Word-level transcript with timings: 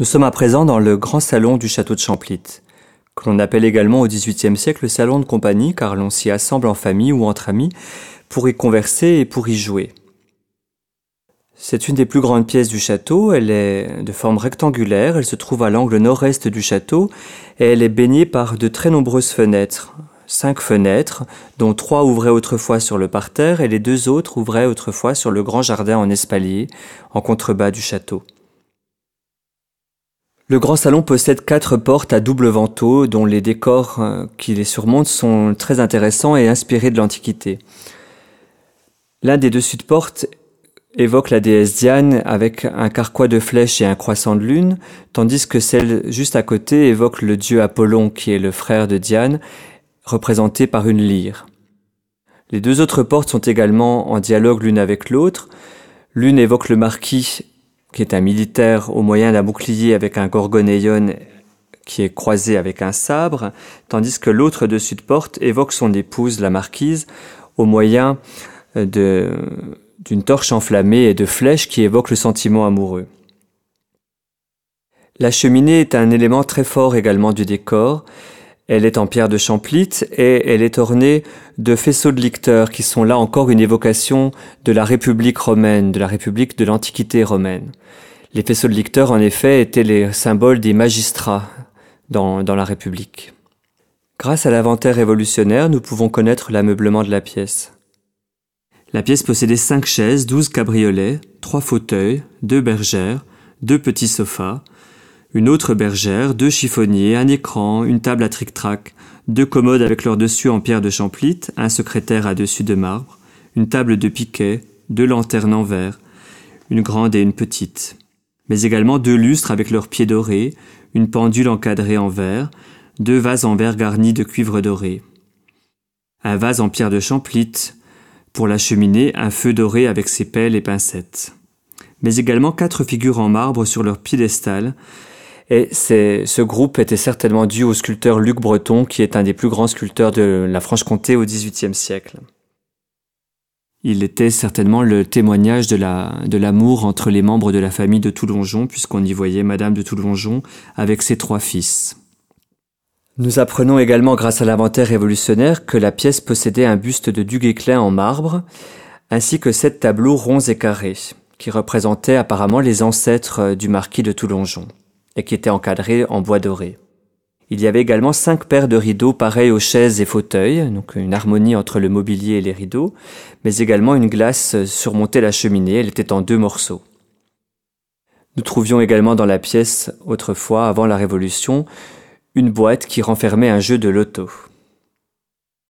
Nous 0.00 0.04
sommes 0.04 0.24
à 0.24 0.32
présent 0.32 0.64
dans 0.64 0.80
le 0.80 0.96
grand 0.96 1.20
salon 1.20 1.56
du 1.56 1.68
château 1.68 1.94
de 1.94 2.00
Champlit, 2.00 2.40
que 3.14 3.30
l'on 3.30 3.38
appelle 3.38 3.64
également 3.64 4.00
au 4.00 4.08
XVIIIe 4.08 4.56
siècle 4.56 4.80
le 4.82 4.88
salon 4.88 5.20
de 5.20 5.24
compagnie 5.24 5.72
car 5.72 5.94
l'on 5.94 6.10
s'y 6.10 6.32
assemble 6.32 6.66
en 6.66 6.74
famille 6.74 7.12
ou 7.12 7.24
entre 7.26 7.48
amis 7.48 7.68
pour 8.28 8.48
y 8.48 8.54
converser 8.56 9.18
et 9.20 9.24
pour 9.24 9.46
y 9.46 9.54
jouer. 9.54 9.92
C'est 11.54 11.86
une 11.86 11.94
des 11.94 12.06
plus 12.06 12.20
grandes 12.20 12.48
pièces 12.48 12.66
du 12.66 12.80
château, 12.80 13.32
elle 13.32 13.52
est 13.52 14.02
de 14.02 14.10
forme 14.10 14.36
rectangulaire, 14.36 15.16
elle 15.16 15.24
se 15.24 15.36
trouve 15.36 15.62
à 15.62 15.70
l'angle 15.70 15.98
nord-est 15.98 16.48
du 16.48 16.60
château 16.60 17.08
et 17.60 17.66
elle 17.66 17.82
est 17.82 17.88
baignée 17.88 18.26
par 18.26 18.58
de 18.58 18.66
très 18.66 18.90
nombreuses 18.90 19.30
fenêtres. 19.30 19.94
Cinq 20.26 20.60
fenêtres, 20.60 21.22
dont 21.58 21.72
trois 21.72 22.02
ouvraient 22.02 22.30
autrefois 22.30 22.80
sur 22.80 22.98
le 22.98 23.06
parterre 23.06 23.60
et 23.60 23.68
les 23.68 23.78
deux 23.78 24.08
autres 24.08 24.38
ouvraient 24.38 24.66
autrefois 24.66 25.14
sur 25.14 25.30
le 25.30 25.44
grand 25.44 25.62
jardin 25.62 25.98
en 25.98 26.10
espalier, 26.10 26.66
en 27.12 27.20
contrebas 27.20 27.70
du 27.70 27.80
château. 27.80 28.24
Le 30.46 30.58
grand 30.58 30.76
salon 30.76 31.00
possède 31.00 31.42
quatre 31.42 31.78
portes 31.78 32.12
à 32.12 32.20
double 32.20 32.48
vantaux 32.48 33.06
dont 33.06 33.24
les 33.24 33.40
décors 33.40 34.00
euh, 34.00 34.26
qui 34.36 34.54
les 34.54 34.64
surmontent 34.64 35.08
sont 35.08 35.54
très 35.58 35.80
intéressants 35.80 36.36
et 36.36 36.48
inspirés 36.48 36.90
de 36.90 36.98
l'Antiquité. 36.98 37.58
L'un 39.22 39.38
des 39.38 39.48
dessus 39.48 39.78
de 39.78 39.84
porte 39.84 40.26
évoque 40.96 41.30
la 41.30 41.40
déesse 41.40 41.76
Diane 41.76 42.20
avec 42.26 42.66
un 42.66 42.90
carquois 42.90 43.26
de 43.26 43.40
flèches 43.40 43.80
et 43.80 43.86
un 43.86 43.94
croissant 43.94 44.36
de 44.36 44.42
lune, 44.42 44.76
tandis 45.14 45.46
que 45.48 45.60
celle 45.60 46.02
juste 46.12 46.36
à 46.36 46.42
côté 46.42 46.88
évoque 46.88 47.22
le 47.22 47.38
dieu 47.38 47.62
Apollon 47.62 48.10
qui 48.10 48.30
est 48.30 48.38
le 48.38 48.50
frère 48.50 48.86
de 48.86 48.98
Diane, 48.98 49.40
représenté 50.04 50.66
par 50.66 50.86
une 50.86 51.00
lyre. 51.00 51.46
Les 52.50 52.60
deux 52.60 52.82
autres 52.82 53.02
portes 53.02 53.30
sont 53.30 53.38
également 53.38 54.12
en 54.12 54.20
dialogue 54.20 54.62
l'une 54.62 54.78
avec 54.78 55.08
l'autre. 55.08 55.48
L'une 56.12 56.38
évoque 56.38 56.68
le 56.68 56.76
marquis 56.76 57.40
qui 57.94 58.02
est 58.02 58.12
un 58.12 58.20
militaire 58.20 58.94
au 58.94 59.02
moyen 59.02 59.32
d'un 59.32 59.42
bouclier 59.42 59.94
avec 59.94 60.18
un 60.18 60.26
gorgonéon 60.26 61.14
qui 61.86 62.02
est 62.02 62.12
croisé 62.12 62.56
avec 62.56 62.82
un 62.82 62.92
sabre, 62.92 63.52
tandis 63.88 64.18
que 64.18 64.30
l'autre 64.30 64.66
dessus 64.66 64.94
de 64.96 65.02
porte 65.02 65.38
évoque 65.40 65.72
son 65.72 65.92
épouse, 65.92 66.40
la 66.40 66.50
marquise, 66.50 67.06
au 67.56 67.64
moyen 67.66 68.18
de, 68.74 69.30
d'une 70.00 70.22
torche 70.22 70.52
enflammée 70.52 71.04
et 71.04 71.14
de 71.14 71.26
flèches 71.26 71.68
qui 71.68 71.82
évoquent 71.82 72.10
le 72.10 72.16
sentiment 72.16 72.66
amoureux. 72.66 73.06
La 75.20 75.30
cheminée 75.30 75.80
est 75.80 75.94
un 75.94 76.10
élément 76.10 76.42
très 76.42 76.64
fort 76.64 76.96
également 76.96 77.32
du 77.32 77.46
décor. 77.46 78.04
Elle 78.66 78.86
est 78.86 78.96
en 78.96 79.06
pierre 79.06 79.28
de 79.28 79.36
champlite 79.36 80.06
et 80.12 80.50
elle 80.50 80.62
est 80.62 80.78
ornée 80.78 81.22
de 81.58 81.76
faisceaux 81.76 82.12
de 82.12 82.20
licteurs 82.20 82.70
qui 82.70 82.82
sont 82.82 83.04
là 83.04 83.18
encore 83.18 83.50
une 83.50 83.60
évocation 83.60 84.30
de 84.64 84.72
la 84.72 84.84
République 84.84 85.38
romaine, 85.38 85.92
de 85.92 85.98
la 85.98 86.06
République 86.06 86.56
de 86.56 86.64
l'Antiquité 86.64 87.24
romaine. 87.24 87.72
Les 88.32 88.42
faisceaux 88.42 88.68
de 88.68 88.72
licteurs, 88.72 89.12
en 89.12 89.18
effet, 89.18 89.60
étaient 89.60 89.82
les 89.82 90.12
symboles 90.12 90.60
des 90.60 90.72
magistrats 90.72 91.48
dans, 92.08 92.42
dans 92.42 92.56
la 92.56 92.64
République. 92.64 93.34
Grâce 94.18 94.46
à 94.46 94.50
l'inventaire 94.50 94.96
révolutionnaire, 94.96 95.68
nous 95.68 95.80
pouvons 95.80 96.08
connaître 96.08 96.50
l'ameublement 96.50 97.02
de 97.02 97.10
la 97.10 97.20
pièce. 97.20 97.72
La 98.94 99.02
pièce 99.02 99.22
possédait 99.22 99.56
cinq 99.56 99.84
chaises, 99.84 100.24
douze 100.24 100.48
cabriolets, 100.48 101.20
trois 101.40 101.60
fauteuils, 101.60 102.22
deux 102.42 102.60
bergères, 102.60 103.24
deux 103.60 103.78
petits 103.78 104.08
sofas, 104.08 104.62
une 105.34 105.48
autre 105.48 105.74
bergère, 105.74 106.32
deux 106.32 106.48
chiffonniers, 106.48 107.16
un 107.16 107.26
écran, 107.26 107.82
une 107.82 108.00
table 108.00 108.22
à 108.22 108.28
tric-trac, 108.28 108.94
deux 109.26 109.44
commodes 109.44 109.82
avec 109.82 110.04
leur 110.04 110.16
dessus 110.16 110.48
en 110.48 110.60
pierre 110.60 110.80
de 110.80 110.90
champlite, 110.90 111.50
un 111.56 111.68
secrétaire 111.68 112.28
à 112.28 112.36
dessus 112.36 112.62
de 112.62 112.76
marbre, 112.76 113.18
une 113.56 113.68
table 113.68 113.96
de 113.96 114.08
piquet, 114.08 114.62
deux 114.90 115.06
lanternes 115.06 115.52
en 115.52 115.64
verre, 115.64 115.98
une 116.70 116.82
grande 116.82 117.16
et 117.16 117.20
une 117.20 117.32
petite, 117.32 117.96
mais 118.48 118.62
également 118.62 119.00
deux 119.00 119.16
lustres 119.16 119.50
avec 119.50 119.72
leurs 119.72 119.88
pieds 119.88 120.06
dorés, 120.06 120.54
une 120.94 121.10
pendule 121.10 121.48
encadrée 121.48 121.98
en 121.98 122.08
verre, 122.08 122.50
deux 123.00 123.18
vases 123.18 123.44
en 123.44 123.56
verre 123.56 123.74
garnis 123.74 124.12
de 124.12 124.22
cuivre 124.22 124.60
doré, 124.60 125.02
un 126.22 126.36
vase 126.36 126.60
en 126.60 126.68
pierre 126.68 126.90
de 126.90 127.00
champlite, 127.00 127.76
pour 128.32 128.46
la 128.46 128.58
cheminée, 128.58 129.10
un 129.16 129.30
feu 129.30 129.52
doré 129.52 129.88
avec 129.88 130.08
ses 130.08 130.30
pelles 130.30 130.54
et 130.54 130.60
pincettes, 130.60 131.34
mais 132.02 132.16
également 132.16 132.52
quatre 132.52 132.84
figures 132.84 133.18
en 133.18 133.28
marbre 133.28 133.64
sur 133.64 133.82
leur 133.82 133.98
piédestal, 133.98 134.74
et 135.50 135.68
ce 135.72 136.42
groupe 136.42 136.78
était 136.78 136.96
certainement 136.96 137.46
dû 137.46 137.64
au 137.64 137.74
sculpteur 137.74 138.18
Luc 138.18 138.40
Breton, 138.40 138.84
qui 138.84 139.02
est 139.02 139.16
un 139.16 139.22
des 139.22 139.34
plus 139.34 139.48
grands 139.48 139.66
sculpteurs 139.66 140.10
de 140.10 140.46
la 140.48 140.60
Franche-Comté 140.60 141.16
au 141.16 141.24
XVIIIe 141.24 141.74
siècle. 141.74 142.18
Il 143.82 144.02
était 144.02 144.30
certainement 144.30 144.82
le 144.82 145.04
témoignage 145.04 145.66
de 145.66 145.76
la, 145.76 146.14
de 146.24 146.38
l'amour 146.38 146.86
entre 146.86 147.10
les 147.10 147.20
membres 147.20 147.52
de 147.52 147.58
la 147.58 147.70
famille 147.70 148.00
de 148.00 148.08
Toulongeon, 148.08 148.66
puisqu'on 148.66 149.04
y 149.04 149.12
voyait 149.12 149.42
Madame 149.42 149.74
de 149.74 149.82
Toulongeon 149.82 150.42
avec 150.74 151.02
ses 151.02 151.18
trois 151.18 151.40
fils. 151.40 151.98
Nous 153.18 153.38
apprenons 153.38 153.78
également 153.78 154.14
grâce 154.14 154.40
à 154.40 154.46
l'inventaire 154.46 154.88
révolutionnaire 154.88 155.66
que 155.66 155.76
la 155.76 155.92
pièce 155.92 156.22
possédait 156.22 156.64
un 156.64 156.76
buste 156.76 157.10
de 157.10 157.22
Duguesclin 157.22 157.78
en 157.78 157.90
marbre, 157.90 158.42
ainsi 159.10 159.38
que 159.38 159.52
sept 159.52 159.80
tableaux 159.80 160.16
ronds 160.16 160.40
et 160.40 160.56
carrés, 160.56 160.96
qui 161.36 161.50
représentaient 161.50 162.16
apparemment 162.16 162.60
les 162.60 162.82
ancêtres 162.82 163.54
du 163.54 163.68
marquis 163.68 164.02
de 164.02 164.12
Toulongeon 164.12 164.66
et 165.16 165.24
qui 165.24 165.34
était 165.34 165.50
encadré 165.50 166.04
en 166.06 166.20
bois 166.20 166.38
doré. 166.38 166.78
Il 167.50 167.60
y 167.60 167.66
avait 167.66 167.80
également 167.80 168.12
cinq 168.12 168.46
paires 168.46 168.68
de 168.68 168.76
rideaux 168.76 169.12
pareils 169.12 169.50
aux 169.50 169.58
chaises 169.58 170.00
et 170.00 170.06
fauteuils, 170.06 170.70
donc 170.70 170.96
une 170.96 171.12
harmonie 171.12 171.56
entre 171.56 171.78
le 171.78 171.88
mobilier 171.88 172.34
et 172.34 172.40
les 172.40 172.52
rideaux, 172.52 172.94
mais 173.44 173.58
également 173.58 173.94
une 173.94 174.08
glace 174.08 174.64
surmontait 174.64 175.20
la 175.20 175.30
cheminée, 175.30 175.80
elle 175.80 175.88
était 175.88 176.12
en 176.12 176.22
deux 176.22 176.38
morceaux. 176.38 176.82
Nous 178.36 178.42
trouvions 178.42 178.80
également 178.80 179.14
dans 179.14 179.26
la 179.26 179.38
pièce, 179.38 179.92
autrefois, 180.04 180.68
avant 180.68 180.86
la 180.86 180.96
Révolution, 180.96 181.66
une 182.34 182.50
boîte 182.50 182.86
qui 182.86 183.02
renfermait 183.02 183.50
un 183.50 183.60
jeu 183.60 183.78
de 183.78 183.88
loto. 183.88 184.28